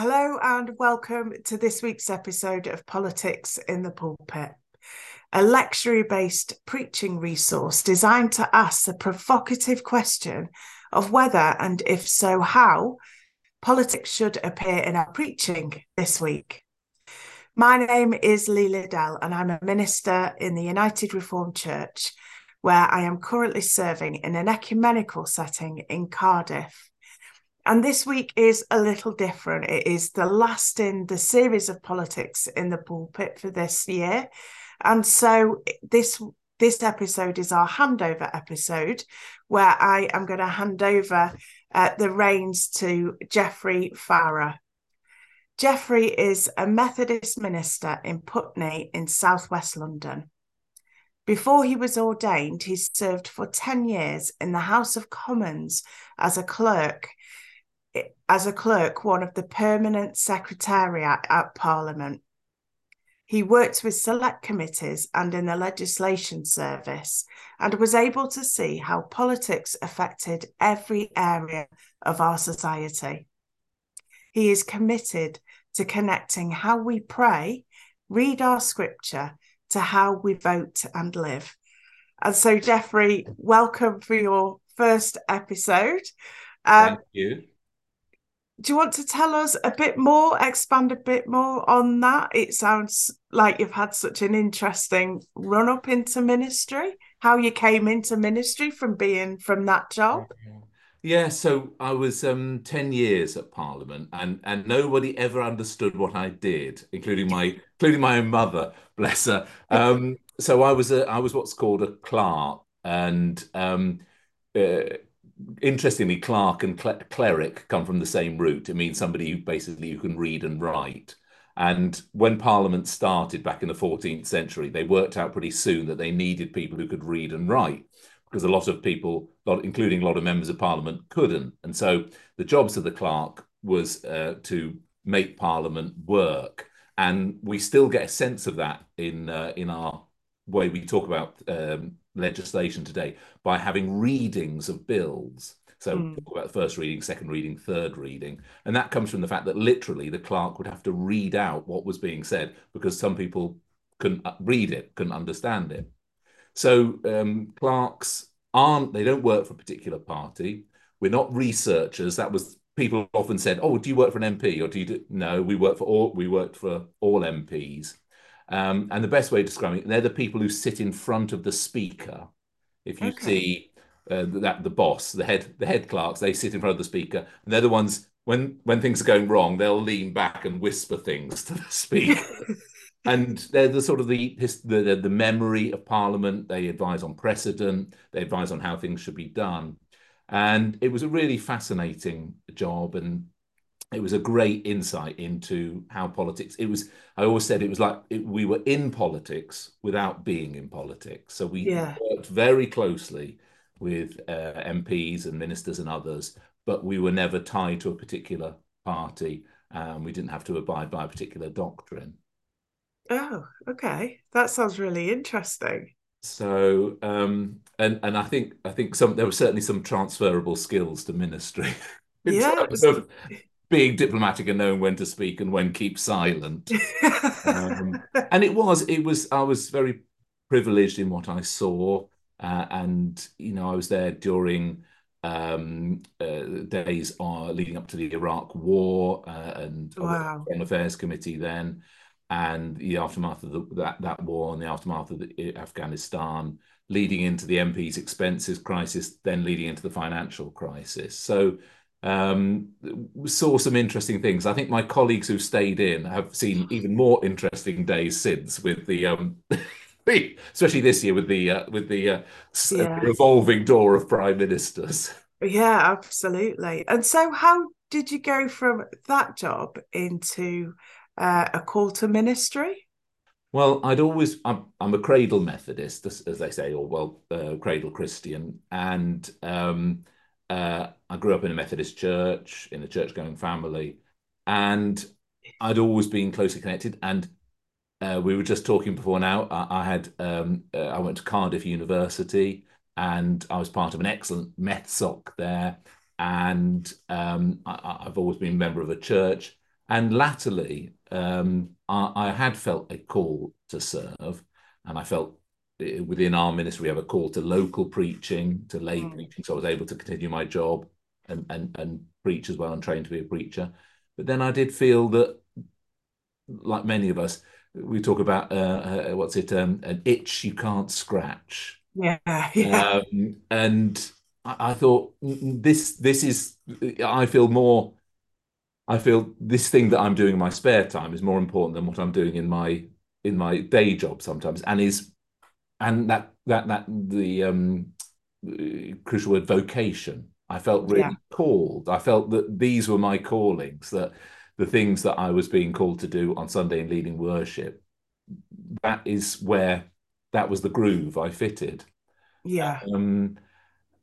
[0.00, 4.52] Hello and welcome to this week's episode of Politics in the Pulpit,
[5.32, 10.50] a lecture based preaching resource designed to ask the provocative question
[10.92, 12.98] of whether and if so, how
[13.60, 16.62] politics should appear in our preaching this week.
[17.56, 22.12] My name is Lee Liddell, and I'm a minister in the United Reformed Church,
[22.60, 26.87] where I am currently serving in an ecumenical setting in Cardiff.
[27.68, 29.66] And this week is a little different.
[29.66, 34.30] It is the last in the series of politics in the pulpit for this year.
[34.82, 36.22] And so this
[36.58, 39.04] this episode is our handover episode
[39.48, 41.34] where I am going to hand over
[41.74, 44.56] uh, the reins to Jeffrey Farah.
[45.58, 50.30] Jeffrey is a Methodist minister in Putney in southwest London.
[51.26, 55.82] Before he was ordained, he served for 10 years in the House of Commons
[56.16, 57.10] as a clerk
[58.28, 62.20] as a clerk one of the permanent secretariat at Parliament.
[63.24, 67.24] He worked with select committees and in the legislation service
[67.58, 71.68] and was able to see how politics affected every area
[72.02, 73.26] of our society.
[74.32, 75.40] He is committed
[75.74, 77.64] to connecting how we pray,
[78.08, 79.36] read our scripture,
[79.70, 81.54] to how we vote and live.
[82.22, 86.02] And so, Jeffrey, welcome for your first episode.
[86.64, 87.42] Um, Thank you
[88.60, 92.30] do you want to tell us a bit more, expand a bit more on that?
[92.34, 97.86] It sounds like you've had such an interesting run up into ministry, how you came
[97.86, 100.24] into ministry from being from that job.
[101.02, 106.16] Yeah, so I was um, 10 years at Parliament and, and nobody ever understood what
[106.16, 109.46] I did, including my including my own mother, bless her.
[109.70, 114.00] Um, so I was a I was what's called a clerk and um,
[114.56, 114.98] uh,
[115.62, 118.68] interestingly, clerk and cleric come from the same root.
[118.68, 121.14] It means somebody who basically who can read and write.
[121.56, 125.98] And when Parliament started back in the 14th century, they worked out pretty soon that
[125.98, 127.84] they needed people who could read and write
[128.30, 131.54] because a lot of people, including a lot of members of Parliament, couldn't.
[131.64, 132.04] And so
[132.36, 136.68] the jobs of the clerk was uh, to make Parliament work.
[136.96, 140.04] And we still get a sense of that in uh, in our
[140.46, 145.56] way we talk about um, legislation today by having readings of bills.
[145.80, 146.14] So mm.
[146.16, 149.56] talk about first reading, second reading, third reading, and that comes from the fact that
[149.56, 153.58] literally the clerk would have to read out what was being said because some people
[153.98, 155.88] couldn't uh, read it, couldn't understand it.
[156.54, 160.64] So um, clerks aren't; they don't work for a particular party.
[161.00, 162.16] We're not researchers.
[162.16, 164.84] That was people often said, "Oh, do you work for an MP or do you?"
[164.84, 165.04] Do?
[165.08, 166.12] No, we work for all.
[166.12, 167.94] We worked for all MPs.
[168.50, 171.32] Um, and the best way of describing it, they're the people who sit in front
[171.32, 172.28] of the speaker.
[172.84, 173.24] If you okay.
[173.24, 173.70] see
[174.10, 176.84] uh, that the boss, the head, the head clerks, they sit in front of the
[176.84, 180.60] speaker, and they're the ones when when things are going wrong, they'll lean back and
[180.60, 182.20] whisper things to the speaker.
[183.04, 186.48] and they're the sort of the, the the memory of Parliament.
[186.48, 187.94] They advise on precedent.
[188.12, 189.76] They advise on how things should be done.
[190.28, 193.28] And it was a really fascinating job, and
[193.92, 197.80] it was a great insight into how politics it was i always said it was
[197.80, 201.34] like it, we were in politics without being in politics.
[201.34, 201.96] So we yeah.
[202.10, 203.38] worked very closely
[203.80, 208.54] with uh, mps and ministers and others but we were never tied to a particular
[208.84, 212.14] party and we didn't have to abide by a particular doctrine.
[213.10, 214.20] Oh okay.
[214.32, 215.94] That sounds really interesting.
[216.22, 221.04] So um and and i think i think some there were certainly some transferable skills
[221.04, 221.72] to ministry.
[222.24, 223.08] Yeah of,
[223.70, 226.70] being diplomatic and knowing when to speak and when keep silent.
[227.44, 230.00] um, and it was, it was, I was very
[230.48, 232.06] privileged in what I saw.
[232.40, 234.84] Uh, and, you know, I was there during
[235.22, 240.44] um, uh, days uh, leading up to the Iraq War uh, and wow.
[240.46, 241.82] Foreign Affairs Committee then,
[242.30, 246.58] and the aftermath of the, that, that war and the aftermath of the, Afghanistan,
[246.88, 251.18] leading into the MP's expenses crisis, then leading into the financial crisis.
[251.18, 251.58] So
[252.02, 252.68] um,
[253.26, 254.46] saw some interesting things.
[254.46, 258.86] I think my colleagues who stayed in have seen even more interesting days since with
[258.86, 259.36] the um,
[260.06, 262.20] especially this year with the uh, with the uh,
[262.70, 263.00] yeah.
[263.00, 265.12] revolving door of prime ministers.
[265.40, 266.86] Yeah, absolutely.
[266.88, 270.74] And so, how did you go from that job into
[271.16, 272.86] uh, a call to ministry?
[273.52, 277.56] Well, I'd always I'm, I'm a cradle Methodist, as, as they say, or well, uh,
[277.60, 280.04] cradle Christian, and um,
[280.50, 283.98] uh, I grew up in a Methodist church, in a church going family,
[284.46, 285.04] and
[285.60, 286.98] I'd always been closely connected.
[287.02, 287.28] And
[288.00, 289.48] uh, we were just talking before now.
[289.50, 292.66] I, I had um, uh, I went to Cardiff University,
[292.96, 295.78] and I was part of an excellent MethSoc there.
[296.18, 299.56] And um, I, have always been a member of a church.
[299.88, 304.42] And latterly, um, I, I, had felt a call to serve,
[304.84, 305.38] and I felt
[305.78, 309.14] within our ministry we have a call to local preaching, to lay mm.
[309.14, 309.44] preaching.
[309.44, 310.86] So I was able to continue my job
[311.28, 313.72] and, and and preach as well and train to be a preacher.
[314.16, 315.38] But then I did feel that,
[316.48, 317.40] like many of us,
[317.74, 321.80] we talk about uh, uh, what's it um, an itch you can't scratch.
[321.94, 322.18] Yeah,
[322.54, 323.00] yeah.
[323.12, 324.10] Um, and
[324.44, 326.56] I, I thought this this is
[327.04, 327.94] I feel more
[328.88, 331.86] I feel this thing that I'm doing in my spare time is more important than
[331.86, 332.84] what I'm doing in my
[333.22, 335.12] in my day job sometimes, and is
[335.80, 337.86] and that that that the um,
[339.04, 340.28] crucial word vocation.
[340.50, 341.10] I felt really yeah.
[341.30, 341.90] called.
[341.90, 343.90] I felt that these were my callings.
[343.90, 344.12] That
[344.56, 347.82] the things that I was being called to do on Sunday and leading worship.
[348.82, 349.84] That is where
[350.32, 351.84] that was the groove I fitted.
[352.44, 352.80] Yeah.
[352.92, 353.38] Um,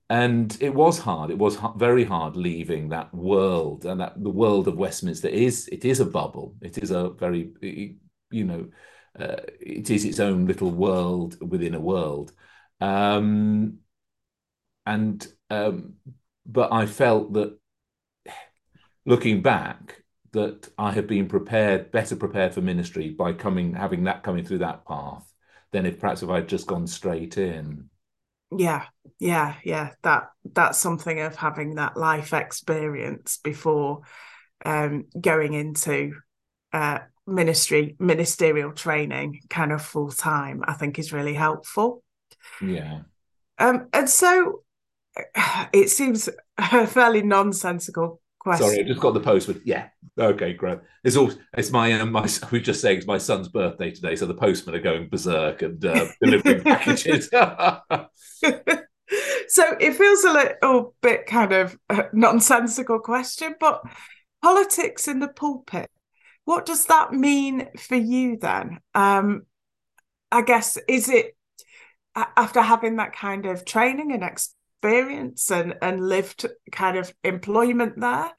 [0.09, 4.67] and it was hard it was very hard leaving that world and that the world
[4.67, 7.51] of westminster is it is a bubble it is a very
[8.31, 8.67] you know
[9.19, 12.33] uh, it is its own little world within a world.
[12.81, 13.79] Um,
[14.85, 15.95] and um,
[16.45, 17.57] but i felt that
[19.05, 24.23] looking back that i have been prepared better prepared for ministry by coming having that
[24.23, 25.25] coming through that path
[25.71, 27.89] than if perhaps if i'd just gone straight in.
[28.55, 28.85] Yeah
[29.19, 29.91] yeah yeah.
[30.03, 34.01] That that's something of having that life experience before
[34.63, 36.13] um going into
[36.71, 42.03] uh ministry ministerial training kind of full time i think is really helpful.
[42.61, 43.01] Yeah.
[43.57, 44.63] Um and so
[45.73, 49.87] it seems a fairly nonsensical question sorry i just got the post but yeah
[50.19, 50.79] okay great.
[51.03, 54.25] It's all it's my um, my we just saying it's my son's birthday today so
[54.25, 57.29] the postmen are going berserk and uh, delivering packages.
[59.47, 63.83] So it feels a little bit kind of a nonsensical question, but
[64.41, 65.89] politics in the pulpit,
[66.45, 68.79] what does that mean for you then?
[68.93, 69.43] Um,
[70.31, 71.35] I guess, is it
[72.15, 78.31] after having that kind of training and experience and, and lived kind of employment there?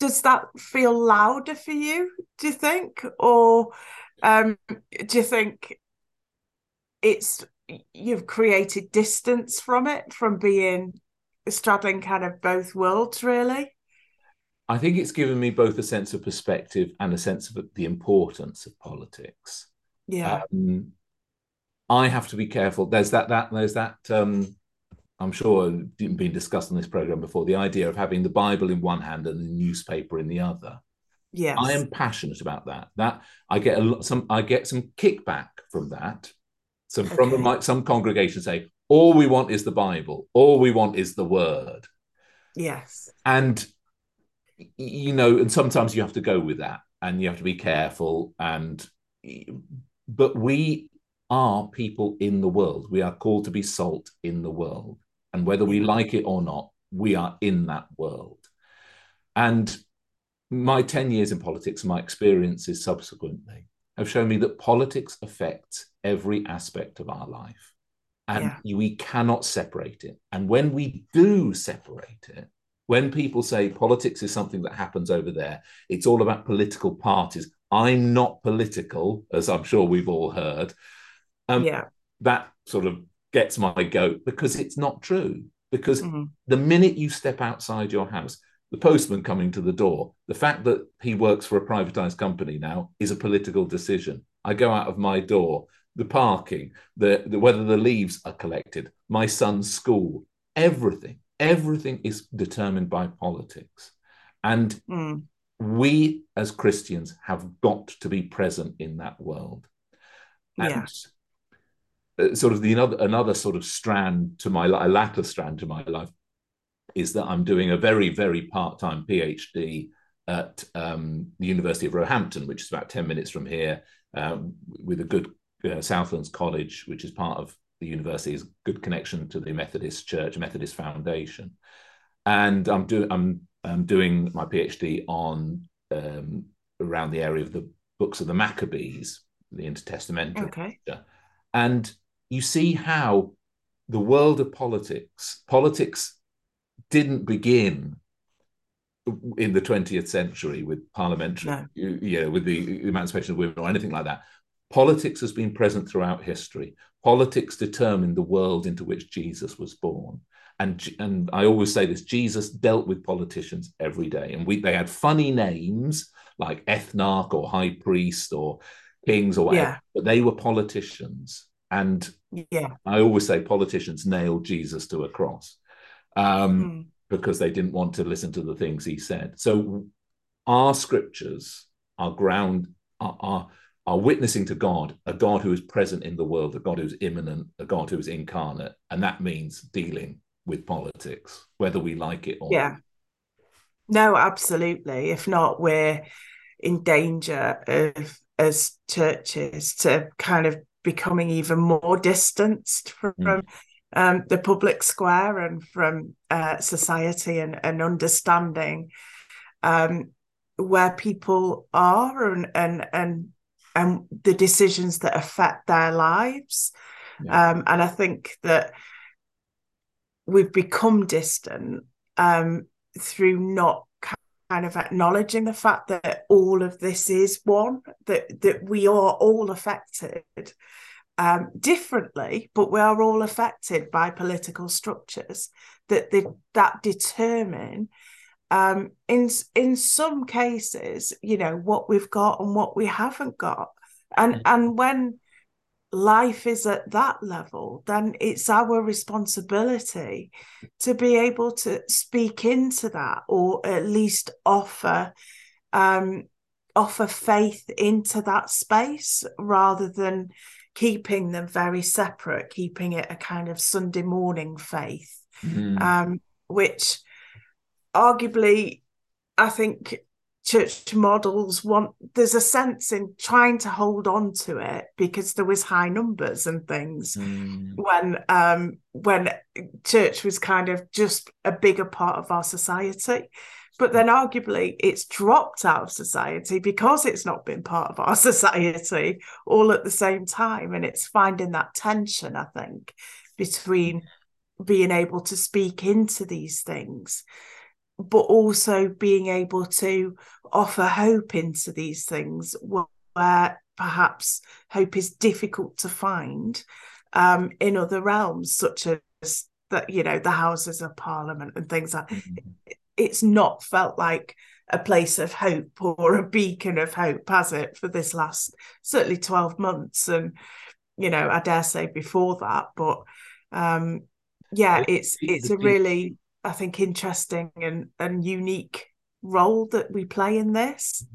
[0.00, 3.04] Does that feel louder for you, do you think?
[3.20, 3.70] Or
[4.22, 4.58] um,
[5.06, 5.78] do you think
[7.02, 7.44] it's
[7.94, 11.00] you've created distance from it from being
[11.48, 13.72] straddling kind of both worlds really
[14.72, 17.84] i think it's given me both a sense of perspective and a sense of the
[17.84, 19.68] importance of politics.
[20.08, 20.42] Yeah.
[20.52, 20.92] Um,
[21.88, 22.86] i have to be careful.
[22.86, 24.56] There's that that there's that um,
[25.18, 28.80] i'm sure been discussed on this program before the idea of having the bible in
[28.80, 30.78] one hand and the newspaper in the other.
[31.32, 31.56] Yes.
[31.58, 32.88] I am passionate about that.
[32.96, 36.32] That i get a lot some i get some kickback from that.
[36.88, 40.96] So from like some congregations say, all we want is the Bible, all we want
[40.96, 41.86] is the word.
[42.54, 43.08] Yes.
[43.24, 43.64] And
[44.76, 47.54] you know, and sometimes you have to go with that and you have to be
[47.54, 48.86] careful and
[50.08, 50.90] but we
[51.30, 52.88] are people in the world.
[52.90, 54.98] We are called to be salt in the world.
[55.32, 55.86] And whether we mm-hmm.
[55.86, 58.38] like it or not, we are in that world.
[59.34, 59.74] And
[60.50, 63.66] my 10 years in politics, my experiences subsequently
[63.96, 67.72] have shown me that politics affects every aspect of our life.
[68.28, 68.76] And yeah.
[68.76, 70.18] we cannot separate it.
[70.30, 72.48] And when we do separate it,
[72.86, 77.50] when people say politics is something that happens over there, it's all about political parties.
[77.70, 80.74] I'm not political, as I'm sure we've all heard.
[81.48, 81.84] Um, yeah.
[82.20, 83.00] That sort of
[83.32, 85.44] gets my goat because it's not true.
[85.70, 86.24] Because mm-hmm.
[86.48, 88.36] the minute you step outside your house,
[88.70, 92.58] the postman coming to the door, the fact that he works for a privatized company
[92.58, 94.24] now is a political decision.
[94.44, 98.90] I go out of my door, the parking, the, the whether the leaves are collected,
[99.08, 100.24] my son's school,
[100.56, 103.92] everything, everything is determined by politics.
[104.44, 105.22] And mm.
[105.58, 109.66] we as Christians have got to be present in that world.
[110.58, 110.88] And
[112.18, 112.34] yeah.
[112.34, 115.82] sort of the another another sort of strand to my a latter strand to my
[115.84, 116.10] life
[116.94, 119.88] is that I'm doing a very, very part time PhD
[120.28, 123.82] at um, the University of Roehampton, which is about 10 minutes from here,
[124.16, 125.30] um, with a good
[125.64, 130.38] uh, Southlands College, which is part of the university's good connection to the Methodist Church,
[130.38, 131.56] Methodist Foundation.
[132.24, 136.44] And I'm, do- I'm, I'm doing my PhD on um,
[136.80, 140.44] around the area of the books of the Maccabees, the intertestamental.
[140.44, 140.78] Okay.
[141.52, 141.92] And
[142.30, 143.32] you see how
[143.88, 146.16] the world of politics, politics
[146.88, 147.96] didn't begin
[149.36, 151.66] in the 20th century with parliamentary, no.
[151.74, 154.22] you, you know, with the emancipation of women or anything like that.
[154.72, 156.74] Politics has been present throughout history.
[157.04, 160.20] Politics determined the world into which Jesus was born.
[160.58, 164.32] And, and I always say this Jesus dealt with politicians every day.
[164.32, 168.60] And we they had funny names like ethnarch or high priest or
[169.06, 169.78] kings or whatever, yeah.
[169.94, 171.46] but they were politicians.
[171.70, 172.08] And
[172.50, 175.56] yeah, I always say politicians nailed Jesus to a cross
[176.16, 176.86] um, mm.
[177.10, 179.40] because they didn't want to listen to the things he said.
[179.40, 179.86] So
[180.46, 181.66] our scriptures
[181.98, 182.68] are ground
[183.00, 183.48] are, are
[183.86, 186.94] are witnessing to God, a God who is present in the world, a God who's
[187.00, 192.28] immanent, a God who is incarnate, and that means dealing with politics, whether we like
[192.28, 192.56] it or not.
[192.56, 192.68] yeah.
[192.68, 192.80] Not.
[193.88, 195.10] No, absolutely.
[195.10, 196.02] If not, we're
[196.60, 203.42] in danger of as churches to kind of becoming even more distanced from mm.
[203.94, 208.90] um, the public square and from uh, society and, and understanding
[209.62, 210.10] um,
[210.56, 213.28] where people are and and and
[213.74, 216.72] and the decisions that affect their lives.
[217.24, 217.50] Yeah.
[217.50, 218.72] Um, and I think that
[220.26, 221.84] we've become distant
[222.16, 222.66] um,
[222.98, 223.86] through not
[224.50, 229.12] kind of acknowledging the fact that all of this is one, that that we are
[229.12, 230.24] all affected
[231.18, 235.50] um, differently, but we are all affected by political structures
[235.88, 237.88] that the, that determine
[238.52, 243.70] um, in in some cases, you know, what we've got and what we haven't got.
[244.14, 244.42] And mm-hmm.
[244.44, 245.18] and when
[245.90, 250.32] life is at that level, then it's our responsibility
[250.80, 255.14] to be able to speak into that or at least offer
[255.72, 256.24] um,
[256.76, 260.28] offer faith into that space rather than
[260.74, 265.80] keeping them very separate, keeping it a kind of Sunday morning faith, mm.
[265.80, 266.98] um, which
[267.94, 268.82] arguably,
[269.38, 270.04] I think
[270.44, 275.44] church models want there's a sense in trying to hold on to it because there
[275.44, 277.72] was high numbers and things mm.
[277.76, 279.28] when um when
[279.84, 283.28] church was kind of just a bigger part of our society
[283.78, 288.16] but then arguably it's dropped out of society because it's not been part of our
[288.30, 292.92] society all at the same time and it's finding that tension i think
[293.36, 294.02] between
[294.62, 297.22] being able to speak into these things
[298.02, 300.16] but also being able to
[300.52, 306.62] offer hope into these things where perhaps hope is difficult to find
[307.12, 311.94] um, in other realms, such as that you know the Houses of Parliament and things
[311.94, 312.08] like.
[312.08, 312.72] Mm-hmm.
[312.96, 314.36] It's not felt like
[314.68, 319.16] a place of hope or a beacon of hope, has it, for this last certainly
[319.16, 320.36] twelve months, and
[320.96, 323.02] you know I dare say before that, but
[323.50, 324.02] um,
[324.52, 328.86] yeah, it's it's a really I think interesting and and unique
[329.22, 331.06] role that we play in this.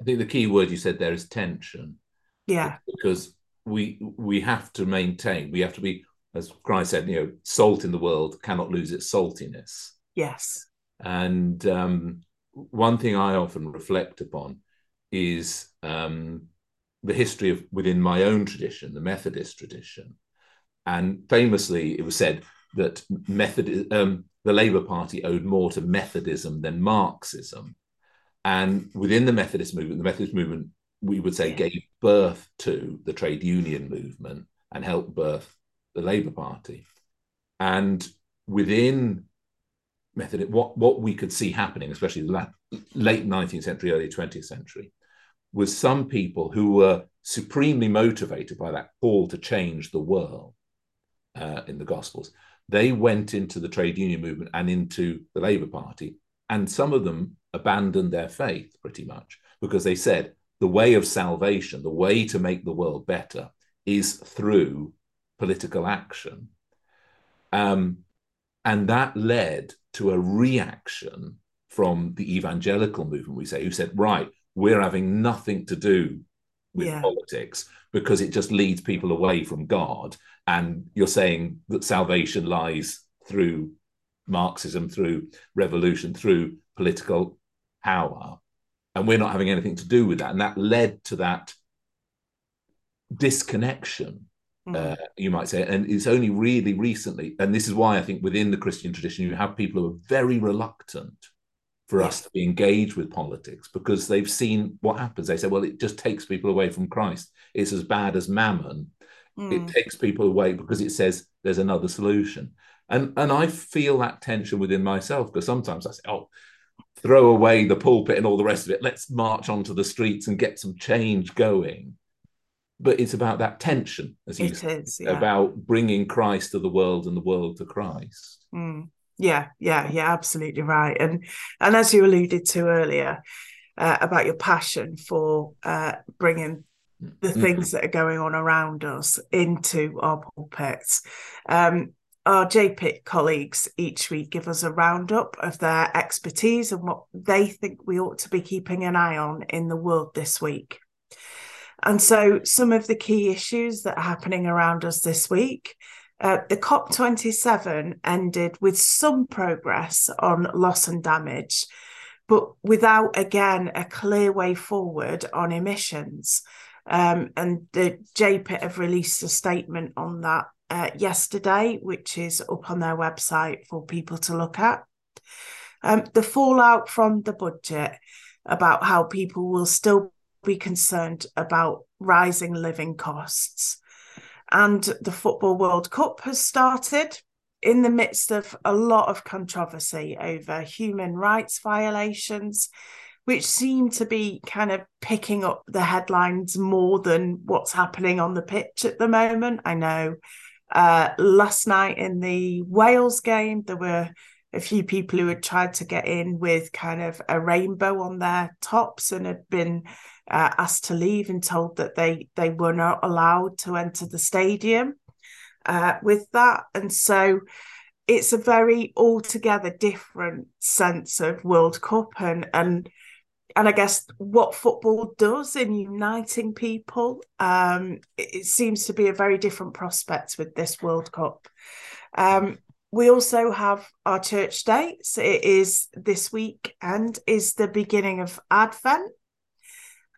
[0.00, 1.96] I think the key word you said there is tension.
[2.46, 2.78] Yeah.
[2.86, 6.04] Because we we have to maintain, we have to be,
[6.34, 9.90] as Christ said, you know, salt in the world cannot lose its saltiness.
[10.14, 10.66] Yes.
[11.00, 12.20] And um,
[12.52, 14.60] one thing I often reflect upon
[15.10, 16.46] is um,
[17.02, 20.14] the history of within my own tradition, the Methodist tradition.
[20.84, 22.42] And famously, it was said
[22.76, 27.74] that method um, the Labour Party owed more to Methodism than Marxism.
[28.44, 30.68] And within the Methodist movement, the Methodist movement,
[31.02, 35.52] we would say, gave birth to the trade union movement and helped birth
[35.96, 36.86] the Labour Party.
[37.58, 38.06] And
[38.46, 39.24] within
[40.14, 42.48] Methodist, what, what we could see happening, especially the
[42.94, 44.92] late 19th century, early 20th century,
[45.52, 50.54] was some people who were supremely motivated by that call to change the world
[51.34, 52.30] uh, in the Gospels
[52.68, 56.16] they went into the trade union movement and into the Labour Party,
[56.48, 61.06] and some of them abandoned their faith pretty much because they said the way of
[61.06, 63.50] salvation, the way to make the world better,
[63.84, 64.92] is through
[65.38, 66.48] political action.
[67.52, 67.98] Um,
[68.64, 71.36] and that led to a reaction
[71.68, 76.20] from the evangelical movement, we say, who said, right, we're having nothing to do
[76.74, 77.00] with yeah.
[77.00, 80.16] politics because it just leads people away from God
[80.46, 83.72] and you're saying that salvation lies through
[84.26, 87.38] Marxism, through revolution, through political
[87.82, 88.38] power.
[88.94, 90.30] And we're not having anything to do with that.
[90.30, 91.52] And that led to that
[93.14, 94.26] disconnection,
[94.68, 94.76] mm.
[94.76, 95.62] uh, you might say.
[95.62, 99.26] And it's only really recently, and this is why I think within the Christian tradition,
[99.26, 101.14] you have people who are very reluctant
[101.88, 105.28] for us to be engaged with politics because they've seen what happens.
[105.28, 107.30] They say, well, it just takes people away from Christ.
[107.54, 108.90] It's as bad as mammon
[109.38, 109.52] Mm.
[109.52, 112.52] It takes people away because it says there's another solution.
[112.88, 116.28] And and I feel that tension within myself because sometimes I say, oh,
[116.98, 118.82] throw away the pulpit and all the rest of it.
[118.82, 121.94] Let's march onto the streets and get some change going.
[122.78, 125.16] But it's about that tension, as you it said, is, yeah.
[125.16, 128.44] about bringing Christ to the world and the world to Christ.
[128.54, 128.90] Mm.
[129.18, 130.96] Yeah, yeah, yeah, absolutely right.
[130.98, 131.24] And
[131.58, 133.22] and as you alluded to earlier
[133.78, 136.64] uh, about your passion for uh, bringing
[137.00, 137.40] the mm-hmm.
[137.40, 141.02] things that are going on around us into our pulpits.
[141.48, 141.92] Um,
[142.24, 147.46] our JPIT colleagues each week give us a roundup of their expertise and what they
[147.46, 150.80] think we ought to be keeping an eye on in the world this week.
[151.84, 155.76] And so, some of the key issues that are happening around us this week
[156.20, 161.66] uh, the COP27 ended with some progress on loss and damage,
[162.26, 166.42] but without, again, a clear way forward on emissions.
[166.86, 172.70] Um, and the JPIT have released a statement on that uh, yesterday, which is up
[172.70, 174.84] on their website for people to look at.
[175.82, 177.92] Um, the fallout from the budget
[178.44, 180.12] about how people will still
[180.44, 183.78] be concerned about rising living costs.
[184.50, 187.18] And the Football World Cup has started
[187.62, 192.68] in the midst of a lot of controversy over human rights violations,
[193.26, 198.34] which seem to be kind of picking up the headlines more than what's happening on
[198.34, 199.60] the pitch at the moment.
[199.64, 200.14] I know
[200.72, 204.10] uh, last night in the Wales game, there were
[204.52, 208.20] a few people who had tried to get in with kind of a rainbow on
[208.20, 209.82] their tops and had been
[210.30, 214.20] uh, asked to leave and told that they they were not allowed to enter the
[214.20, 214.94] stadium
[215.66, 216.62] uh, with that.
[216.76, 217.40] And so
[218.06, 222.88] it's a very altogether different sense of World Cup and and
[223.56, 229.14] and I guess what football does in uniting people, um, it, seems to be a
[229.14, 231.48] very different prospect with this World Cup.
[232.16, 232.58] Um,
[232.92, 235.16] we also have our church dates.
[235.16, 239.10] It is this week and is the beginning of Advent.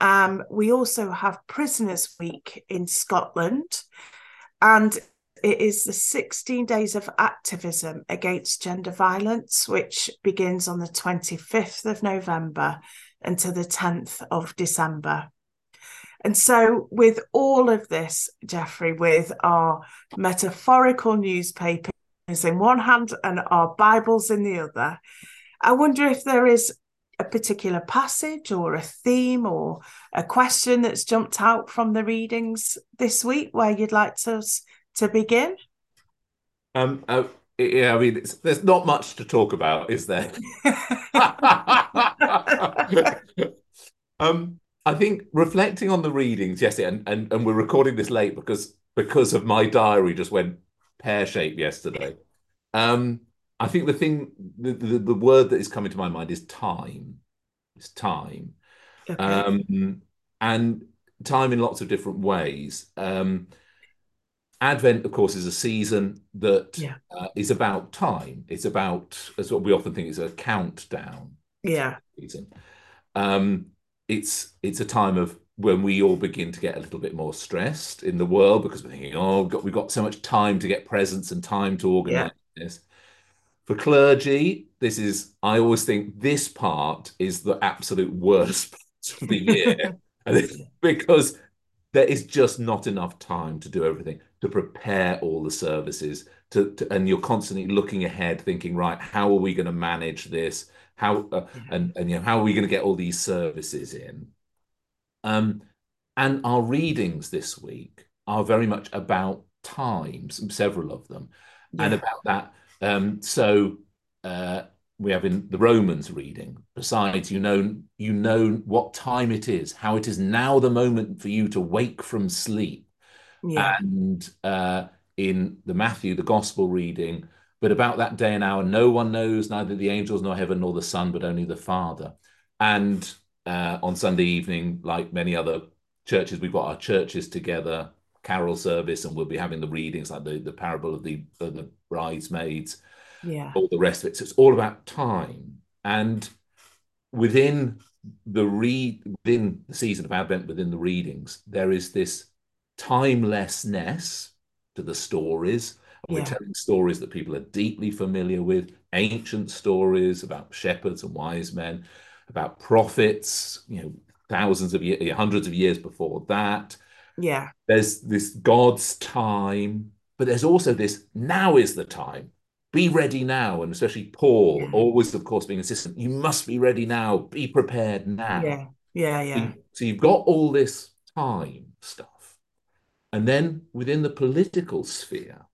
[0.01, 3.83] Um, we also have Prisoners Week in Scotland,
[4.61, 4.99] and
[5.45, 11.85] it is the 16 days of activism against gender violence, which begins on the 25th
[11.85, 12.81] of November
[13.23, 15.31] until the 10th of December.
[16.25, 19.83] And so, with all of this, Jeffrey, with our
[20.17, 21.93] metaphorical newspapers
[22.45, 24.99] in one hand and our Bibles in the other,
[25.61, 26.77] I wonder if there is
[27.21, 29.81] a particular passage or a theme or
[30.13, 34.43] a question that's jumped out from the readings this week where you'd like to,
[34.97, 35.57] to begin?
[36.75, 37.25] Um, uh,
[37.59, 40.31] yeah, I mean, there's not much to talk about, is there?
[44.21, 48.35] um, I think reflecting on the readings, yes, and, and and we're recording this late
[48.35, 50.59] because because of my diary just went
[50.99, 52.17] pear shaped yesterday.
[52.73, 53.21] Um,
[53.61, 56.47] I think the thing, the, the, the word that is coming to my mind is
[56.47, 57.17] time.
[57.77, 58.55] It's time,
[59.11, 59.23] okay.
[59.23, 60.03] um,
[60.41, 60.85] and
[61.25, 62.87] time in lots of different ways.
[62.97, 63.49] Um,
[64.61, 66.95] Advent, of course, is a season that yeah.
[67.11, 68.45] uh, is about time.
[68.49, 71.37] It's about, as what we often think is a countdown.
[71.63, 71.97] Yeah.
[72.19, 72.53] Season.
[73.15, 73.67] Um,
[74.09, 77.35] it's it's a time of when we all begin to get a little bit more
[77.35, 80.59] stressed in the world because we're thinking, oh, we've got, we've got so much time
[80.61, 82.65] to get presents and time to organize yeah.
[82.65, 82.81] this.
[83.67, 89.29] For clergy, this is, I always think this part is the absolute worst part of
[89.29, 89.97] the year
[90.81, 91.39] because
[91.93, 96.73] there is just not enough time to do everything to prepare all the services to,
[96.75, 100.71] to, and you're constantly looking ahead thinking right how are we going to manage this?
[100.97, 103.95] How uh, and and you know how are we going to get all these services
[103.95, 104.29] in?
[105.25, 105.63] Um
[106.17, 111.31] and our readings this week are very much about times several of them
[111.73, 111.85] yeah.
[111.85, 112.53] and about that.
[112.81, 113.79] Um so
[114.25, 114.63] uh
[114.99, 116.59] we have in the Romans reading.
[116.75, 121.23] Besides, you know, you know what time it is, how it is now the moment
[121.23, 122.89] for you to wake from sleep
[123.45, 123.77] yeah.
[123.79, 127.29] and uh, in the Matthew, the gospel reading,
[127.61, 130.73] but about that day and hour, no one knows, neither the angels nor heaven nor
[130.73, 132.15] the Son, but only the Father.
[132.61, 133.09] And
[133.47, 135.63] uh, on Sunday evening, like many other
[136.07, 137.91] churches, we've got our churches together,
[138.23, 141.55] carol service, and we'll be having the readings like the, the parable of the, of
[141.55, 142.83] the bridesmaids,
[143.23, 144.17] yeah, all the rest of it.
[144.17, 145.59] So it's all about time.
[145.85, 146.29] And
[147.13, 147.81] within
[148.27, 152.27] the read within the season of Advent, within the readings, there is this
[152.77, 154.31] timelessness
[154.77, 155.79] to the stories.
[156.09, 156.23] And yeah.
[156.23, 161.53] we're telling stories that people are deeply familiar with, ancient stories about shepherds and wise
[161.53, 161.85] men,
[162.29, 163.93] about prophets, you know,
[164.29, 166.77] thousands of years, hundreds of years before that.
[167.19, 167.51] Yeah.
[167.67, 172.31] There's this God's time, but there's also this now is the time.
[172.73, 173.63] Be ready now.
[173.63, 174.71] And especially Paul, yeah.
[174.73, 178.43] always, of course, being insistent, you must be ready now, be prepared now.
[178.45, 178.67] Yeah.
[178.95, 179.23] Yeah.
[179.23, 179.53] Yeah.
[179.73, 182.37] So you've got all this time stuff.
[183.13, 185.47] And then within the political sphere,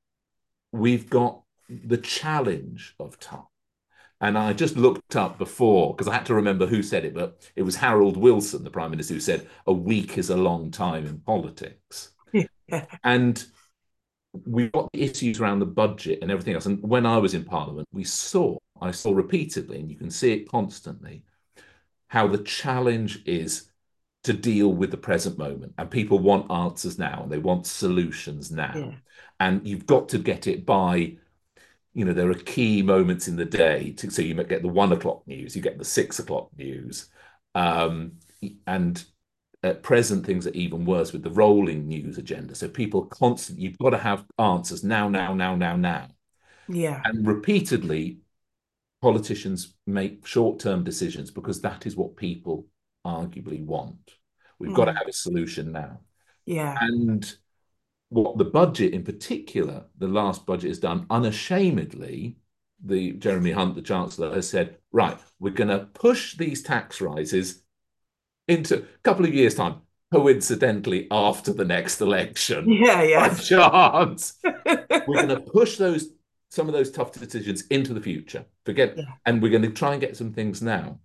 [0.72, 3.44] we've got the challenge of time.
[4.20, 7.50] And I just looked up before because I had to remember who said it, but
[7.56, 11.06] it was Harold Wilson, the Prime Minister, who said, A week is a long time
[11.06, 12.10] in politics.
[13.04, 13.44] And
[14.46, 16.66] we've got the issues around the budget and everything else.
[16.66, 20.32] And when I was in Parliament, we saw, I saw repeatedly, and you can see
[20.32, 21.24] it constantly,
[22.08, 23.70] how the challenge is
[24.24, 25.74] to deal with the present moment.
[25.78, 28.72] And people want answers now and they want solutions now.
[28.74, 28.94] Yeah.
[29.40, 31.16] And you've got to get it by,
[31.92, 33.92] you know, there are key moments in the day.
[33.98, 37.10] To, so you might get the one o'clock news, you get the six o'clock news.
[37.54, 38.12] Um,
[38.66, 39.04] and
[39.64, 42.54] at present, things are even worse with the rolling news agenda.
[42.54, 46.08] So people constantly, you've got to have answers now, now, now, now, now.
[46.68, 47.00] Yeah.
[47.04, 48.18] And repeatedly,
[49.00, 52.66] politicians make short term decisions because that is what people
[53.06, 54.16] arguably want.
[54.58, 54.76] We've mm.
[54.76, 56.00] got to have a solution now.
[56.44, 56.76] Yeah.
[56.78, 57.34] And
[58.10, 62.36] what the budget in particular, the last budget has done unashamedly,
[62.84, 67.62] the Jeremy Hunt, the Chancellor, has said, right, we're going to push these tax rises
[68.48, 69.80] into a couple of years' time,
[70.12, 72.70] coincidentally after the next election.
[72.72, 73.28] Yeah, yeah.
[73.28, 74.34] By chance.
[75.06, 76.08] we're going to push those
[76.50, 78.44] some of those tough decisions into the future.
[78.64, 79.04] Forget, yeah.
[79.26, 81.00] and we're going to try and get some things now.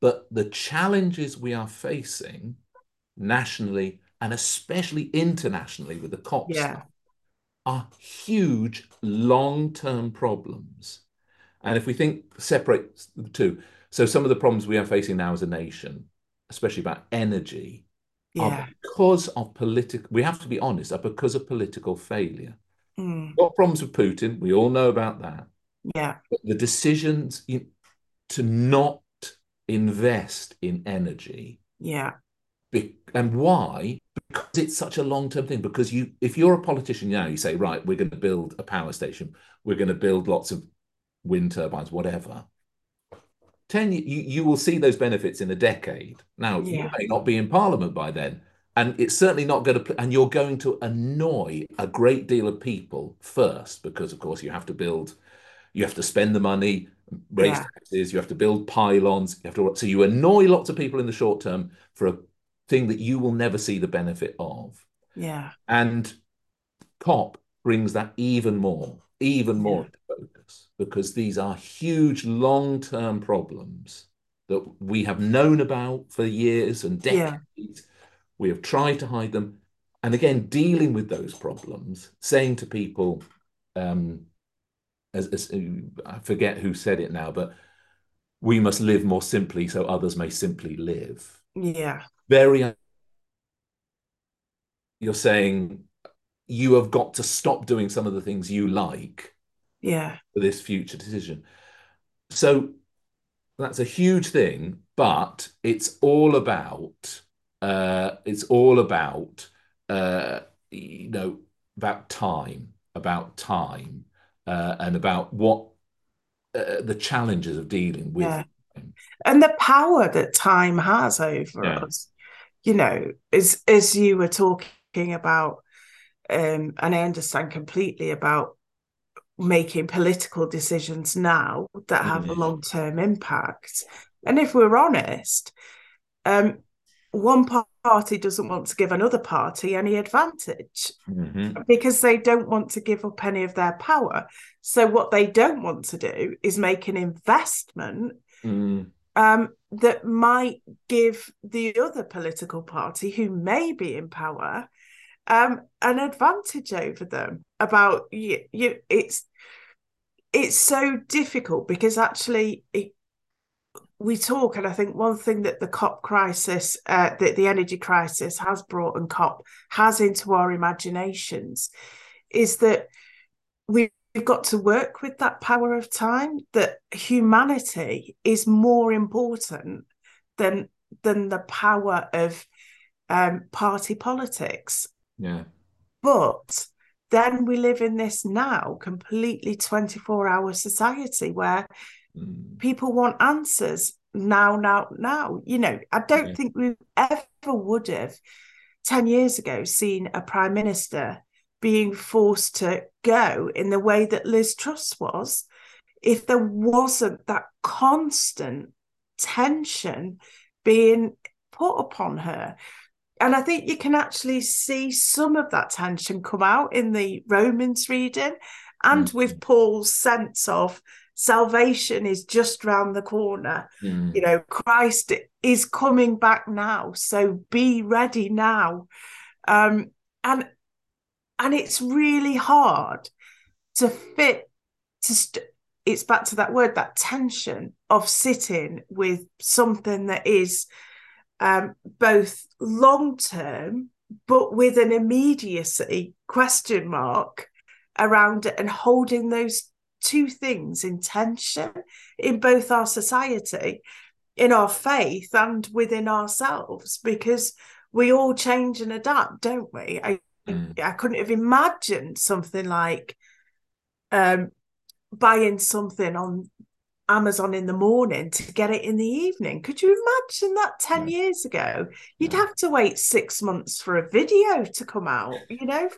[0.00, 2.56] But the challenges we are facing
[3.16, 6.72] nationally and especially internationally with the COP yeah.
[6.72, 6.86] stuff
[7.64, 11.00] are huge long-term problems.
[11.62, 15.16] And if we think separate the two, so some of the problems we are facing
[15.16, 16.04] now as a nation,
[16.50, 17.86] especially about energy,
[18.34, 18.42] yeah.
[18.44, 20.08] are because of political.
[20.10, 22.56] We have to be honest, are because of political failure.
[22.98, 23.36] Mm.
[23.36, 24.38] Got problems with Putin.
[24.38, 25.46] We all know about that.
[25.94, 26.16] Yeah.
[26.30, 27.46] But the decisions
[28.30, 29.02] to not
[29.68, 31.60] invest in energy.
[31.78, 32.14] Yeah.
[32.72, 34.00] Be, and why?
[34.28, 35.60] Because it's such a long term thing.
[35.60, 38.62] Because you, if you're a politician now, you say, right, we're going to build a
[38.62, 40.64] power station, we're going to build lots of
[41.24, 42.44] wind turbines, whatever.
[43.68, 46.84] 10 you, you will see those benefits in a decade now yeah.
[46.84, 48.40] you may not be in parliament by then
[48.76, 52.60] and it's certainly not going to and you're going to annoy a great deal of
[52.60, 55.16] people first because of course you have to build
[55.72, 56.88] you have to spend the money
[57.32, 57.64] raise yeah.
[57.74, 61.00] taxes you have to build pylons you have to so you annoy lots of people
[61.00, 62.16] in the short term for a
[62.68, 66.14] thing that you will never see the benefit of yeah and
[67.00, 70.16] cop brings that even more even more yeah.
[70.78, 74.06] Because these are huge long-term problems
[74.48, 77.72] that we have known about for years and decades yeah
[78.38, 79.58] we have tried to hide them.
[80.02, 83.22] And again, dealing with those problems, saying to people,
[83.74, 84.26] um,
[85.14, 85.50] as, as
[86.04, 87.54] I forget who said it now, but
[88.40, 91.40] we must live more simply so others may simply live.
[91.54, 92.02] Yeah.
[92.28, 92.74] Very.
[95.00, 95.84] You're saying
[96.46, 99.34] you have got to stop doing some of the things you like.
[99.80, 100.16] Yeah.
[100.34, 101.44] For this future decision.
[102.30, 102.70] So
[103.58, 107.22] that's a huge thing, but it's all about
[107.62, 109.48] uh, it's all about
[109.88, 111.38] uh, you know
[111.76, 114.04] about time, about time,
[114.46, 115.68] uh, and about what
[116.54, 118.26] uh, the challenges of dealing with.
[118.26, 118.44] Yeah.
[119.24, 121.78] And the power that time has over yeah.
[121.78, 122.08] us,
[122.62, 125.62] you know, as as you were talking about,
[126.28, 128.55] um, and I understand completely about
[129.38, 132.30] making political decisions now that have mm-hmm.
[132.30, 133.84] a long term impact.
[134.24, 135.52] And if we're honest,
[136.24, 136.58] um,
[137.10, 137.46] one
[137.82, 141.62] party doesn't want to give another party any advantage mm-hmm.
[141.66, 144.26] because they don't want to give up any of their power.
[144.60, 148.90] So, what they don't want to do is make an investment mm.
[149.14, 154.68] um, that might give the other political party who may be in power
[155.26, 157.45] um, an advantage over them.
[157.58, 159.24] About you, you, it's
[160.32, 162.92] it's so difficult because actually it,
[163.98, 167.78] we talk, and I think one thing that the COP crisis, uh, that the energy
[167.78, 171.70] crisis has brought and COP has into our imaginations,
[172.30, 172.88] is that
[173.68, 173.90] we've
[174.24, 176.40] got to work with that power of time.
[176.52, 179.86] That humanity is more important
[180.36, 180.68] than
[181.02, 182.46] than the power of
[183.08, 184.86] um, party politics.
[185.18, 185.44] Yeah,
[186.02, 186.66] but
[187.10, 191.66] then we live in this now completely 24 hour society where
[192.16, 192.58] Mm.
[192.58, 195.42] People want answers now, now, now.
[195.44, 196.34] You know, I don't yeah.
[196.34, 198.16] think we ever would have
[198.84, 201.22] 10 years ago seen a prime minister
[201.60, 205.44] being forced to go in the way that Liz Truss was
[206.02, 208.70] if there wasn't that constant
[209.18, 210.18] tension
[210.64, 211.16] being
[211.50, 212.56] put upon her.
[213.20, 217.22] And I think you can actually see some of that tension come out in the
[217.26, 218.34] Romans reading
[218.84, 219.16] and mm-hmm.
[219.16, 220.82] with Paul's sense of
[221.14, 223.68] salvation is just round the corner.
[223.82, 224.14] Mm.
[224.14, 228.86] You know, Christ is coming back now, so be ready now.
[229.48, 230.46] Um, and
[231.38, 233.08] and it's really hard
[233.76, 234.50] to fit
[235.02, 235.44] to st-
[235.84, 240.66] it's back to that word that tension of sitting with something that is
[241.40, 243.90] um, both long term
[244.26, 247.48] but with an immediacy question mark
[247.98, 249.70] around it and holding those
[250.00, 251.70] two things in tension
[252.18, 253.82] in both our society
[254.36, 257.54] in our faith and within ourselves because
[257.92, 260.78] we all change and adapt don't we i mm.
[260.80, 263.16] i couldn't have imagined something like
[264.12, 264.50] um
[265.12, 266.50] buying something on
[267.08, 269.62] Amazon in the morning to get it in the evening.
[269.62, 271.18] Could you imagine that 10 yeah.
[271.18, 271.86] years ago?
[272.18, 272.40] You'd yeah.
[272.40, 275.88] have to wait six months for a video to come out, you know,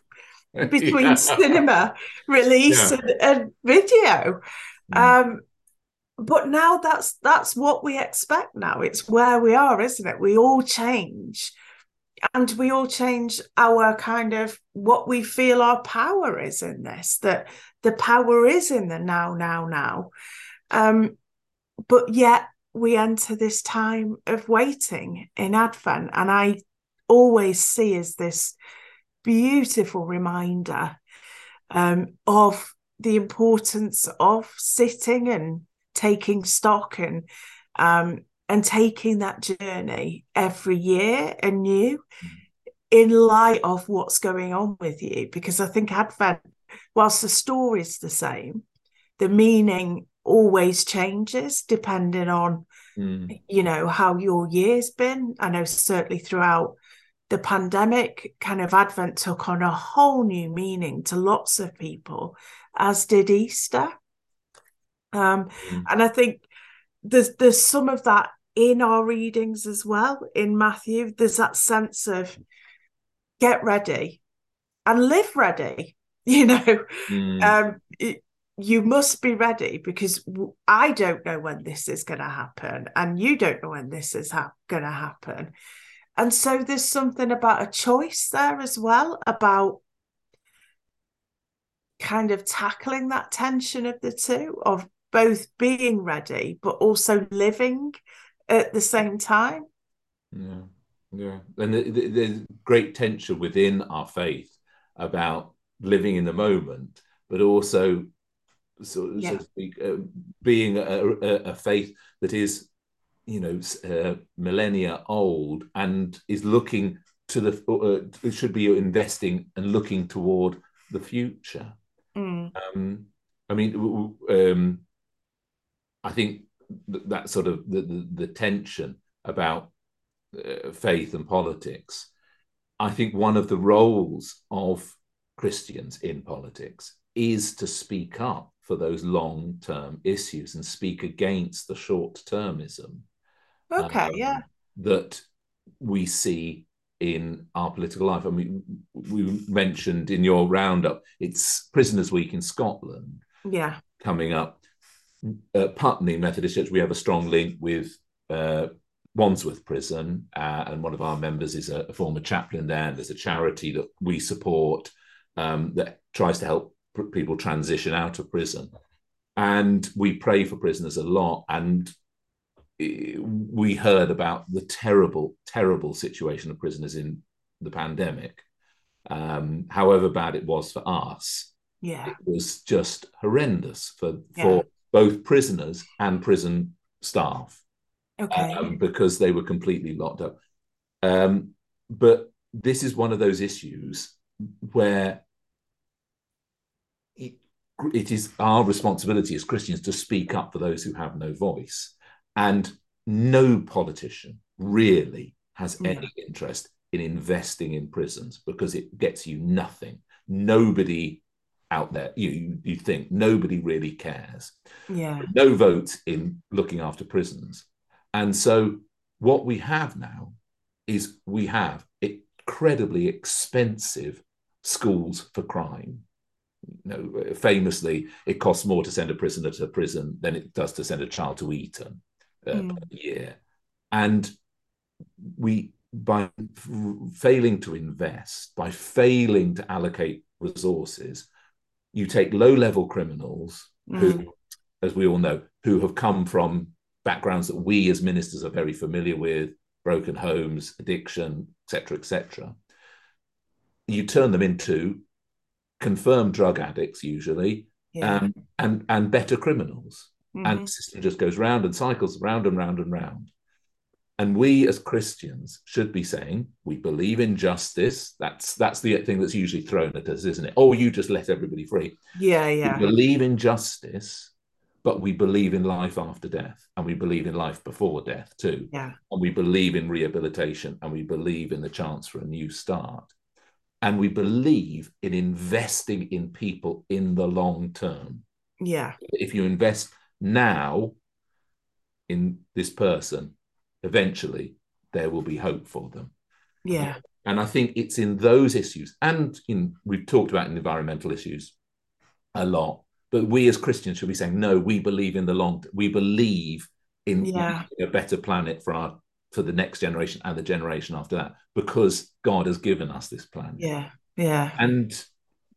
[0.53, 1.13] between yeah.
[1.15, 1.93] cinema
[2.27, 4.41] release and, and, video.
[4.93, 4.97] Mm.
[4.97, 5.39] Um,
[6.17, 8.81] but now that's that's what we expect now.
[8.81, 10.19] It's where we are, isn't it?
[10.19, 11.53] We all change
[12.33, 17.19] and we all change our kind of what we feel our power is in this
[17.19, 17.47] that
[17.83, 20.09] the power is in the now now now
[20.71, 21.17] um,
[21.87, 26.59] but yet we enter this time of waiting in Advent, and I
[27.07, 28.55] always see as this
[29.23, 30.97] beautiful reminder
[31.71, 35.61] um, of the importance of sitting and
[35.95, 37.29] taking stock and
[37.77, 41.99] um, and taking that journey every year anew
[42.91, 45.29] in light of what's going on with you.
[45.31, 46.39] Because i think advent
[46.95, 48.63] whilst the story is the same
[49.19, 52.63] the meaning always changes depending on
[52.95, 53.41] mm.
[53.49, 56.75] you know how your year's been i know certainly throughout
[57.29, 62.35] the pandemic kind of advent took on a whole new meaning to lots of people
[62.77, 63.89] as did easter
[65.13, 65.83] um, mm.
[65.89, 66.41] and i think
[67.01, 72.05] there's there's some of that in our readings as well in matthew there's that sense
[72.05, 72.37] of
[73.41, 74.21] get ready
[74.85, 77.41] and live ready you know mm.
[77.41, 78.21] um, it,
[78.61, 80.23] you must be ready because
[80.67, 84.15] I don't know when this is going to happen, and you don't know when this
[84.15, 85.51] is ha- going to happen.
[86.17, 89.81] And so there's something about a choice there as well about
[91.99, 97.93] kind of tackling that tension of the two of both being ready but also living
[98.47, 99.63] at the same time.
[100.31, 100.61] Yeah,
[101.11, 104.49] yeah, and there's great tension within our faith
[104.95, 108.05] about living in the moment, but also
[108.81, 109.31] so, yeah.
[109.31, 109.95] so to speak, uh,
[110.41, 112.69] being a, a, a, faith that is,
[113.25, 116.97] you know, uh, millennia old and is looking
[117.29, 120.57] to the, uh, should be investing and looking toward
[120.91, 121.73] the future.
[122.17, 122.51] Mm.
[122.55, 123.05] Um,
[123.49, 124.79] I mean, um,
[126.03, 126.43] I think
[126.87, 129.71] that sort of the, the, the tension about
[130.37, 132.09] uh, faith and politics.
[132.79, 134.95] I think one of the roles of
[135.37, 141.67] Christians in politics is to speak up for those long term issues and speak against
[141.67, 142.99] the short termism.
[143.75, 144.41] Okay, um, yeah.
[144.77, 145.19] That
[145.79, 146.67] we see
[146.99, 148.27] in our political life.
[148.27, 148.61] I mean,
[148.93, 153.23] we mentioned in your roundup, it's Prisoners Week in Scotland.
[153.49, 153.77] Yeah.
[154.03, 154.61] Coming up.
[155.55, 157.97] At Putney Methodist Church, we have a strong link with
[158.29, 158.67] uh,
[159.15, 162.87] Wandsworth Prison, uh, and one of our members is a, a, former chaplain there.
[162.89, 164.91] And There's a charity that we support
[165.35, 166.75] um, that tries to help
[167.11, 168.69] people transition out of prison.
[169.37, 171.45] And we pray for prisoners a lot.
[171.49, 171.91] And
[172.79, 177.21] we heard about the terrible, terrible situation of prisoners in
[177.61, 178.41] the pandemic.
[179.09, 184.43] Um, however bad it was for us, yeah, it was just horrendous for yeah.
[184.43, 187.61] for both prisoners and prison staff.
[188.19, 190.37] Okay, um, because they were completely locked up.
[191.01, 191.51] Um,
[191.89, 194.13] but this is one of those issues
[194.73, 195.23] where
[197.93, 201.95] it is our responsibility as Christians to speak up for those who have no voice.
[202.35, 202.71] And
[203.07, 205.91] no politician really has yeah.
[205.91, 209.99] any interest in investing in prisons because it gets you nothing.
[210.27, 211.23] Nobody
[211.71, 214.51] out there, you you think nobody really cares.
[214.87, 215.21] Yeah.
[215.35, 217.65] No votes in looking after prisons.
[218.13, 218.79] And so
[219.19, 220.33] what we have now
[220.87, 224.23] is we have incredibly expensive
[224.63, 225.99] schools for crime
[226.67, 230.73] you know, famously, it costs more to send a prisoner to prison than it does
[230.73, 232.01] to send a child to Eton
[232.47, 232.77] uh, mm.
[232.77, 233.35] per year.
[233.91, 234.29] And
[235.37, 236.69] we, by f-
[237.13, 241.27] failing to invest, by failing to allocate resources,
[241.93, 243.99] you take low level criminals Mm.
[243.99, 244.33] who,
[244.81, 246.67] as we all know, who have come from
[247.03, 249.51] backgrounds that we as ministers are very familiar with
[249.83, 252.55] broken homes, addiction, etc., etc.
[253.87, 255.01] You turn them into
[255.79, 258.17] confirmed drug addicts, usually, Yeah.
[258.17, 260.65] um, and and better criminals and Mhm.
[260.65, 263.31] the system just goes round and cycles round and round and round.
[264.19, 268.15] And we as Christians should be saying we believe in justice.
[268.19, 270.53] That's that's the thing that's usually thrown at us, isn't it?
[270.57, 271.97] Oh, you just let everybody free.
[272.19, 274.31] yeah, We yeah, believe in justice,
[274.83, 278.67] but we believe in life after death, and we believe in life before death too.
[278.73, 282.49] yeah, And we believe in rehabilitation, and we believe in the chance for a new
[282.49, 283.05] start.
[283.81, 288.23] And we believe in investing in people in the long term
[288.59, 289.89] yeah, if you invest
[290.19, 290.91] now
[292.09, 293.35] in this person,
[293.83, 294.55] eventually
[294.91, 296.11] there will be hope for them.
[296.65, 301.53] yeah, And I think it's in those issues, and in we've talked about environmental issues
[302.35, 305.63] a lot, but we as Christians should be saying, no, we believe in the long,
[305.73, 306.67] we believe
[307.05, 307.63] in Yeah.
[307.79, 308.99] a better planet for our
[309.31, 313.25] for the next generation and the generation after that, because God has given us this
[313.25, 313.55] plan.
[313.57, 314.91] yeah, yeah, And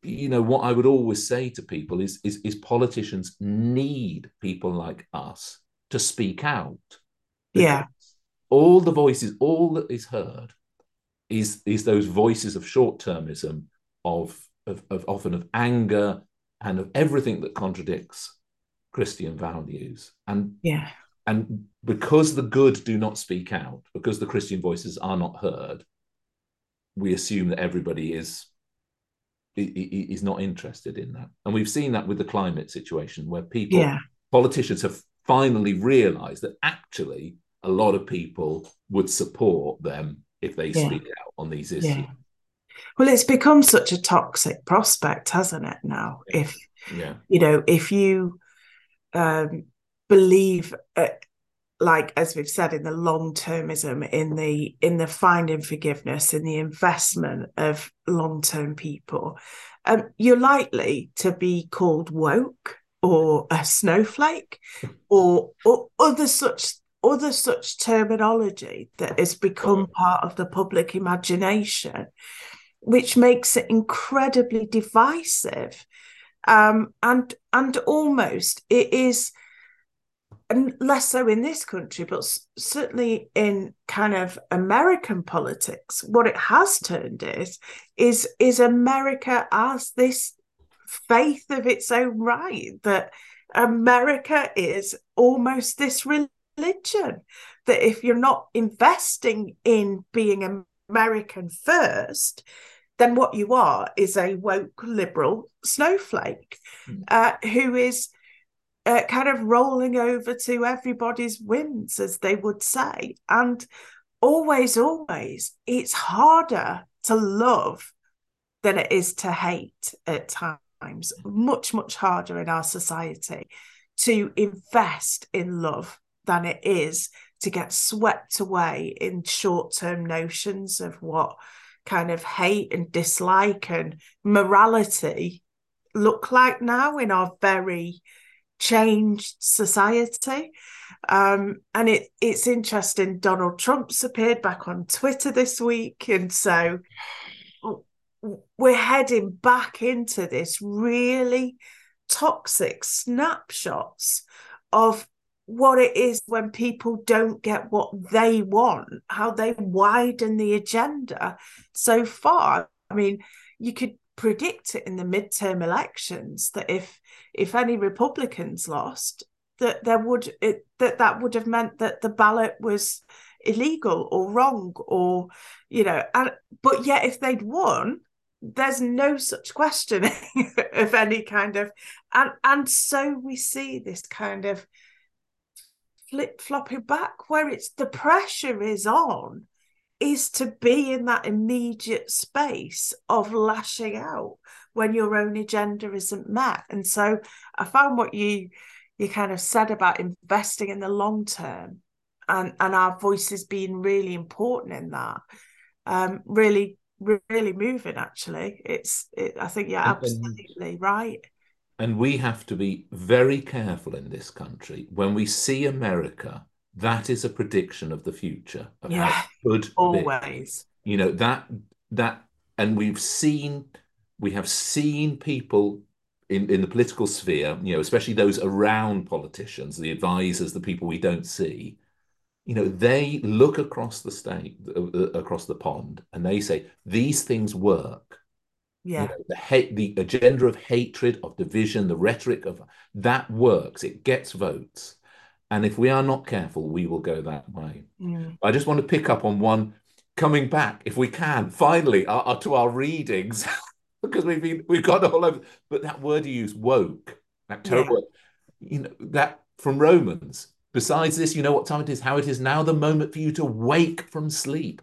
[0.03, 4.73] you know what I would always say to people is, is is politicians need people
[4.73, 5.59] like us
[5.91, 6.79] to speak out.
[7.55, 7.85] Yeah.
[8.51, 10.53] All the voices, all that is heard,
[11.29, 13.65] is is those voices of short termism,
[14.05, 16.23] of, of of often of anger
[16.61, 18.39] and of everything that contradicts
[18.93, 20.13] Christian values.
[20.27, 20.91] And yeah,
[21.27, 25.85] and because the good do not speak out, because the Christian voices are not heard,
[26.97, 28.47] we assume that everybody is
[29.55, 31.29] is not interested in that.
[31.45, 33.99] And we've seen that with the climate situation where people yeah,
[34.31, 40.69] politicians have finally realized that actually a lot of people would support them if they
[40.69, 40.87] Yeah.
[40.87, 41.97] speak out on these issues.
[41.97, 42.07] yeah.
[42.99, 45.77] Well, it's become such a toxic prospect, hasn't it?
[45.85, 46.57] Now, if
[47.29, 48.41] you know, if you
[49.13, 49.65] um,
[50.13, 51.09] believe, uh,
[51.81, 56.45] like as we've said, in the long termism, in the in the finding forgiveness, in
[56.45, 59.39] the investment of long term people,
[59.87, 64.61] um, you're likely to be called woke or a snowflake
[65.09, 72.07] or, or other such other such terminology that has become part of the public imagination,
[72.81, 75.87] which makes it incredibly divisive.
[76.47, 79.33] Um, and and almost it is
[80.53, 82.25] and less so in this country but
[82.59, 87.59] certainly in kind of american politics what it has turned is
[87.97, 90.35] is is america as this
[91.09, 93.11] faith of its own right that
[93.55, 97.23] america is almost this religion
[97.67, 102.47] that if you're not investing in being american first
[102.99, 107.05] then what you are is a woke liberal snowflake Mm.
[107.09, 108.09] uh, who is
[108.85, 113.17] uh, kind of rolling over to everybody's whims, as they would say.
[113.29, 113.65] And
[114.21, 117.93] always, always, it's harder to love
[118.63, 121.13] than it is to hate at times.
[121.25, 123.49] Much, much harder in our society
[123.99, 127.09] to invest in love than it is
[127.41, 131.37] to get swept away in short term notions of what
[131.85, 135.43] kind of hate and dislike and morality
[135.95, 138.01] look like now in our very
[138.63, 140.53] changed society.
[141.09, 143.19] Um, and it it's interesting.
[143.19, 146.79] Donald Trump's appeared back on Twitter this week, and so
[148.57, 151.57] we're heading back into this really
[152.09, 154.23] toxic snapshots
[154.73, 155.09] of
[155.47, 161.37] what it is when people don't get what they want, how they widen the agenda
[161.73, 162.69] so far.
[162.89, 163.25] I mean,
[163.59, 167.01] you could predict it in the midterm elections that if
[167.35, 169.25] if any Republicans lost,
[169.59, 173.03] that there would it, that that would have meant that the ballot was
[173.45, 175.29] illegal or wrong or
[175.69, 176.31] you know and
[176.63, 178.01] but yet if they'd won
[178.41, 180.13] there's no such questioning
[180.73, 181.71] of any kind of
[182.15, 184.67] and and so we see this kind of
[186.11, 189.47] flip flopping back where it's the pressure is on
[190.03, 194.37] is to be in that immediate space of lashing out
[194.73, 196.65] when your own agenda isn't met.
[196.69, 197.19] And so
[197.57, 198.49] i found what you
[198.99, 201.79] you kind of said about investing in the long term
[202.29, 205.21] and and our voices being really important in that
[205.87, 206.77] um really
[207.29, 208.61] really moving actually.
[208.65, 211.25] It's it, i think you're absolutely right.
[211.79, 214.89] And we have to be very careful in this country.
[214.91, 216.45] When we see America.
[216.75, 219.71] That is a prediction of the future of Yeah, could be.
[219.77, 221.47] always You know that
[221.91, 222.25] that,
[222.59, 223.67] and we've seen
[224.19, 225.83] we have seen people
[226.29, 230.89] in, in the political sphere, you know, especially those around politicians, the advisors, the people
[230.89, 231.77] we don't see,
[232.45, 236.67] you know, they look across the state, uh, uh, across the pond, and they say
[236.87, 238.19] these things work.
[238.85, 239.03] Yeah.
[239.03, 242.63] You know, the hate, the agenda of hatred, of division, the rhetoric of
[242.97, 243.85] that works.
[243.85, 244.97] It gets votes,
[245.53, 247.85] and if we are not careful, we will go that way.
[248.01, 248.39] Mm.
[248.43, 249.75] I just want to pick up on one
[250.17, 253.47] coming back, if we can, finally, uh, uh, to our readings,
[254.03, 255.43] because we've been we've got all over.
[255.69, 257.19] But that word you use, woke,
[257.51, 258.09] that terrible,
[258.61, 258.69] yeah.
[258.71, 260.47] you know, that from Romans.
[260.73, 263.19] Besides this, you know what time it is, how it is now the moment for
[263.19, 264.81] you to wake from sleep.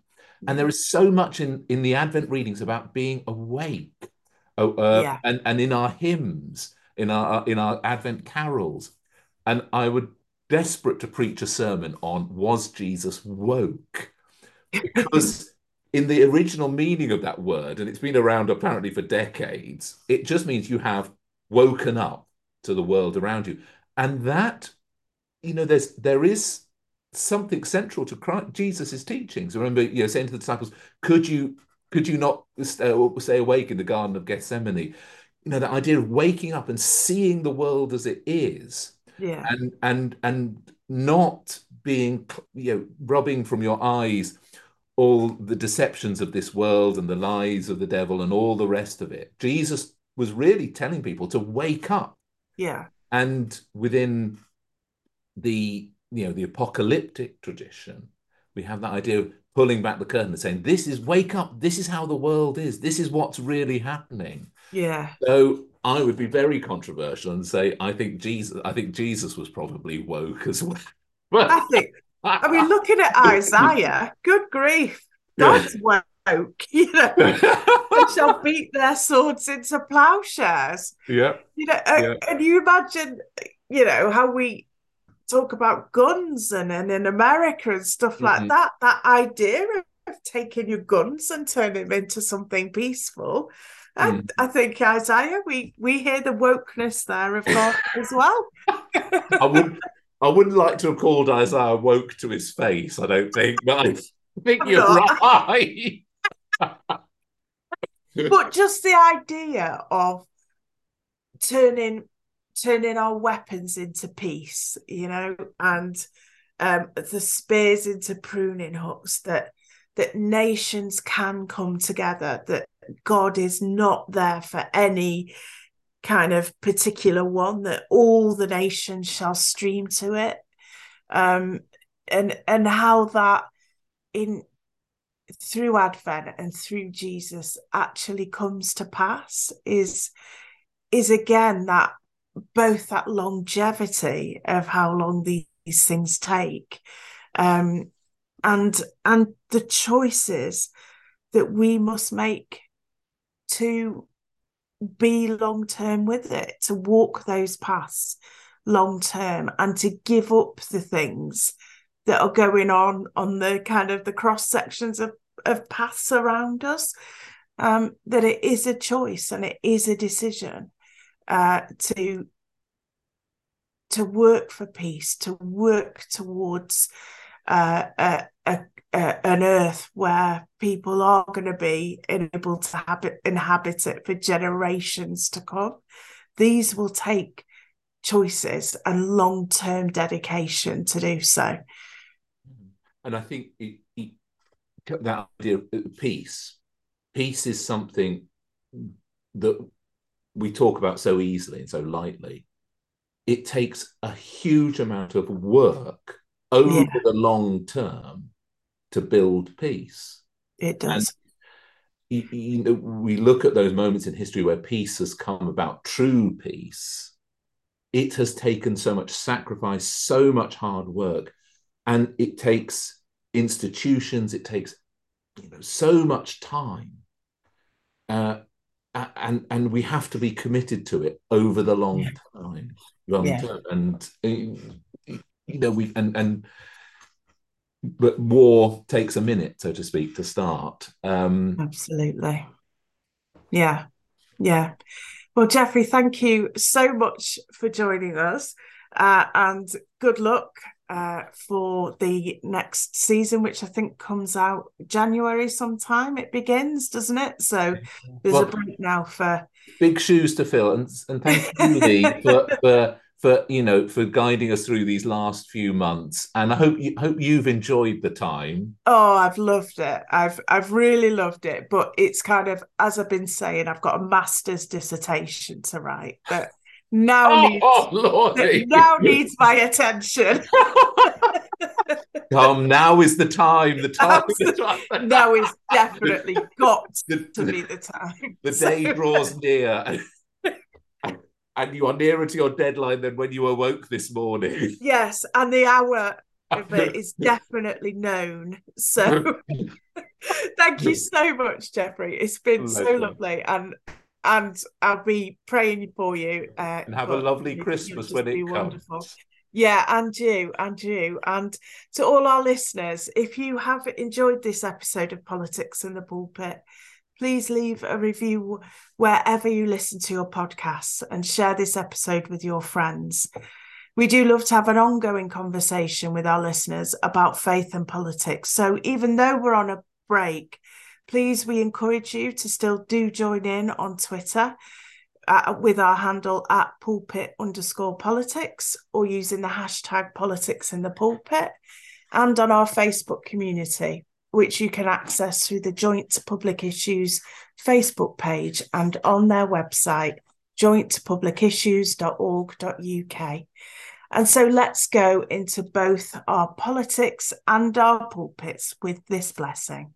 [0.48, 4.08] And there is so much in, in the Advent readings about being awake.
[4.56, 5.18] Oh, uh, yeah.
[5.24, 8.92] and, and in our hymns, in our in our Advent carols.
[9.48, 10.10] And I would
[10.50, 14.14] desperate to preach a sermon on was Jesus woke?
[14.72, 15.54] Because
[15.94, 20.26] in the original meaning of that word, and it's been around apparently for decades, it
[20.26, 21.12] just means you have
[21.50, 22.28] woken up
[22.64, 23.60] to the world around you.
[23.98, 24.72] And that
[25.42, 26.62] you know, there's there is
[27.14, 29.56] something central to Christ, Jesus's teachings.
[29.56, 30.72] Remember, you know, saying to the disciples,
[31.02, 31.58] "Could you
[31.92, 34.78] could you not stay, stay awake in the Garden of Gethsemane?"
[35.46, 39.46] You know, the idea of waking up and seeing the world as it is, yeah,
[39.50, 44.38] and and and not being, you know, rubbing from your eyes
[44.96, 48.68] all the deceptions of this world and the lies of the devil and all the
[48.68, 49.32] rest of it.
[49.40, 52.18] Jesus was really telling people to wake up.
[52.58, 52.88] Yeah.
[53.12, 54.40] And within
[55.38, 58.10] the you know the apocalyptic tradition
[58.56, 61.60] we have that idea of pulling back the curtain and saying this is wake up
[61.60, 66.16] this is how the world is this is what's really happening yeah so i would
[66.16, 70.64] be very controversial and say i think jesus i think jesus was probably woke as
[70.64, 70.78] well
[71.34, 71.92] i think
[72.24, 75.06] i mean looking at isaiah good grief
[75.40, 76.06] god's woke
[76.70, 82.14] you know they shall beat their swords into plowshares yeah you know yeah.
[82.30, 83.20] and you imagine
[83.70, 84.68] you know how we
[85.30, 88.48] talk about guns and, and in America and stuff like mm-hmm.
[88.48, 88.72] that.
[88.82, 89.66] That idea
[90.08, 93.52] of taking your guns and turning them into something peaceful.
[94.00, 94.30] Mm.
[94.38, 98.48] I think Isaiah, we we hear the wokeness there of God as well.
[98.96, 99.80] I wouldn't
[100.22, 103.88] I wouldn't like to have called Isaiah woke to his face, I don't think, but
[103.88, 103.96] I
[104.44, 104.86] think you're
[105.22, 106.04] right.
[106.60, 110.26] but just the idea of
[111.42, 112.04] turning
[112.62, 116.06] turning our weapons into peace, you know, and
[116.60, 119.52] um, the spears into pruning hooks that
[119.96, 122.68] that nations can come together, that
[123.04, 125.36] God is not there for any
[126.04, 130.38] kind of particular one, that all the nations shall stream to it.
[131.10, 131.62] Um,
[132.08, 133.44] and and how that
[134.14, 134.44] in
[135.42, 140.12] through Advent and through Jesus actually comes to pass is
[140.92, 141.92] is again that
[142.56, 146.80] both that longevity of how long these things take
[147.36, 147.92] um,
[148.44, 150.70] and and the choices
[151.34, 152.62] that we must make
[153.50, 154.08] to
[154.98, 158.18] be long term with it to walk those paths
[158.66, 161.54] long term and to give up the things
[162.06, 165.12] that are going on on the kind of the cross sections of,
[165.46, 166.94] of paths around us.
[167.58, 170.72] Um, that it is a choice and it is a decision
[171.28, 172.26] uh, to
[173.90, 176.90] to work for peace, to work towards
[177.48, 178.60] uh, a, a, a,
[178.92, 184.16] Uh, an earth where people are going to be able to habit, inhabit it for
[184.16, 185.76] generations to come.
[186.38, 187.46] These will take
[188.02, 191.44] choices and long term dedication to do so.
[191.44, 192.68] Mm-hmm.
[193.04, 194.12] And I think it, it,
[194.88, 196.58] that idea of peace,
[197.14, 198.24] peace is something
[199.36, 199.70] that
[200.36, 202.46] we talk about so easily and so lightly,
[203.28, 206.18] it takes a huge amount of work
[206.52, 206.86] over yeah.
[207.04, 208.30] the long term
[208.92, 210.22] to build peace.
[210.58, 211.14] It does.
[212.12, 215.84] And, you know, we look at those moments in history where peace has come about,
[215.84, 217.14] true peace.
[217.94, 221.34] It has taken so much sacrifice, so much hard work,
[221.86, 223.00] and it takes
[223.34, 224.34] institutions.
[224.34, 224.76] It takes,
[225.42, 226.94] you know, so much time.
[228.08, 228.40] Uh,
[228.94, 232.10] and and we have to be committed to it over the long yeah.
[232.34, 232.72] time
[233.08, 233.42] long yeah.
[233.42, 236.46] term and uh, you know we and and
[237.84, 242.46] but war takes a minute so to speak to start um absolutely
[243.52, 243.86] yeah
[244.38, 244.74] yeah
[245.36, 248.56] well jeffrey thank you so much for joining us
[248.96, 249.70] uh, and
[250.00, 250.52] good luck
[250.90, 256.18] uh, for the next season, which I think comes out January sometime.
[256.18, 257.42] It begins, doesn't it?
[257.42, 257.76] So
[258.24, 259.48] there's well, a break now for
[259.80, 264.06] big shoes to fill, and and thank you, Lee, for, for for you know for
[264.06, 268.10] guiding us through these last few months and i hope you hope you've enjoyed the
[268.10, 272.98] time oh i've loved it i've i've really loved it but it's kind of as
[272.98, 276.52] i've been saying i've got a master's dissertation to write that
[276.92, 278.66] now oh, needs oh, Lordy.
[278.68, 280.42] now needs my attention
[282.32, 283.82] Come, now is the time.
[283.82, 284.22] The time.
[284.38, 284.54] The
[284.92, 285.08] time.
[285.08, 288.38] now is definitely got to be the time.
[288.44, 290.00] The day draws near
[291.60, 294.78] and you are nearer to your deadline than when you awoke this morning.
[294.82, 296.18] Yes, and the hour
[296.52, 298.62] of it is definitely known.
[298.78, 299.42] So
[300.58, 302.18] thank you so much, Jeffrey.
[302.18, 302.86] It's been lovely.
[302.86, 303.76] so lovely and
[304.24, 306.50] and I'll be praying for you.
[306.58, 308.52] Uh, and have a lovely Christmas when it comes.
[308.52, 309.08] Wonderful.
[309.52, 311.58] Yeah, and you, and you, and
[311.96, 316.62] to all our listeners, if you have enjoyed this episode of Politics in the Pulpit,
[317.20, 318.62] please leave a review
[318.96, 323.28] wherever you listen to your podcasts and share this episode with your friends.
[323.98, 328.50] We do love to have an ongoing conversation with our listeners about faith and politics.
[328.52, 330.58] So even though we're on a break,
[331.10, 334.56] please, we encourage you to still do join in on Twitter
[335.28, 340.90] uh, with our handle at pulpit underscore politics or using the hashtag politics in the
[340.90, 341.52] pulpit
[342.14, 347.22] and on our Facebook community which you can access through the Joint Public Issues
[347.64, 350.16] Facebook page and on their website,
[350.60, 353.42] jointpublicissues.org.uk.
[354.12, 359.94] And so let's go into both our politics and our pulpits with this blessing.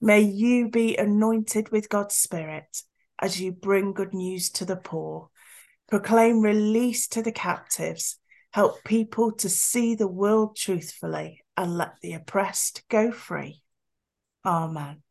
[0.00, 2.82] May you be anointed with God's Spirit
[3.20, 5.30] as you bring good news to the poor,
[5.88, 8.18] proclaim release to the captives,
[8.52, 13.62] help people to see the world truthfully and let the oppressed go free.
[14.44, 15.02] Amen.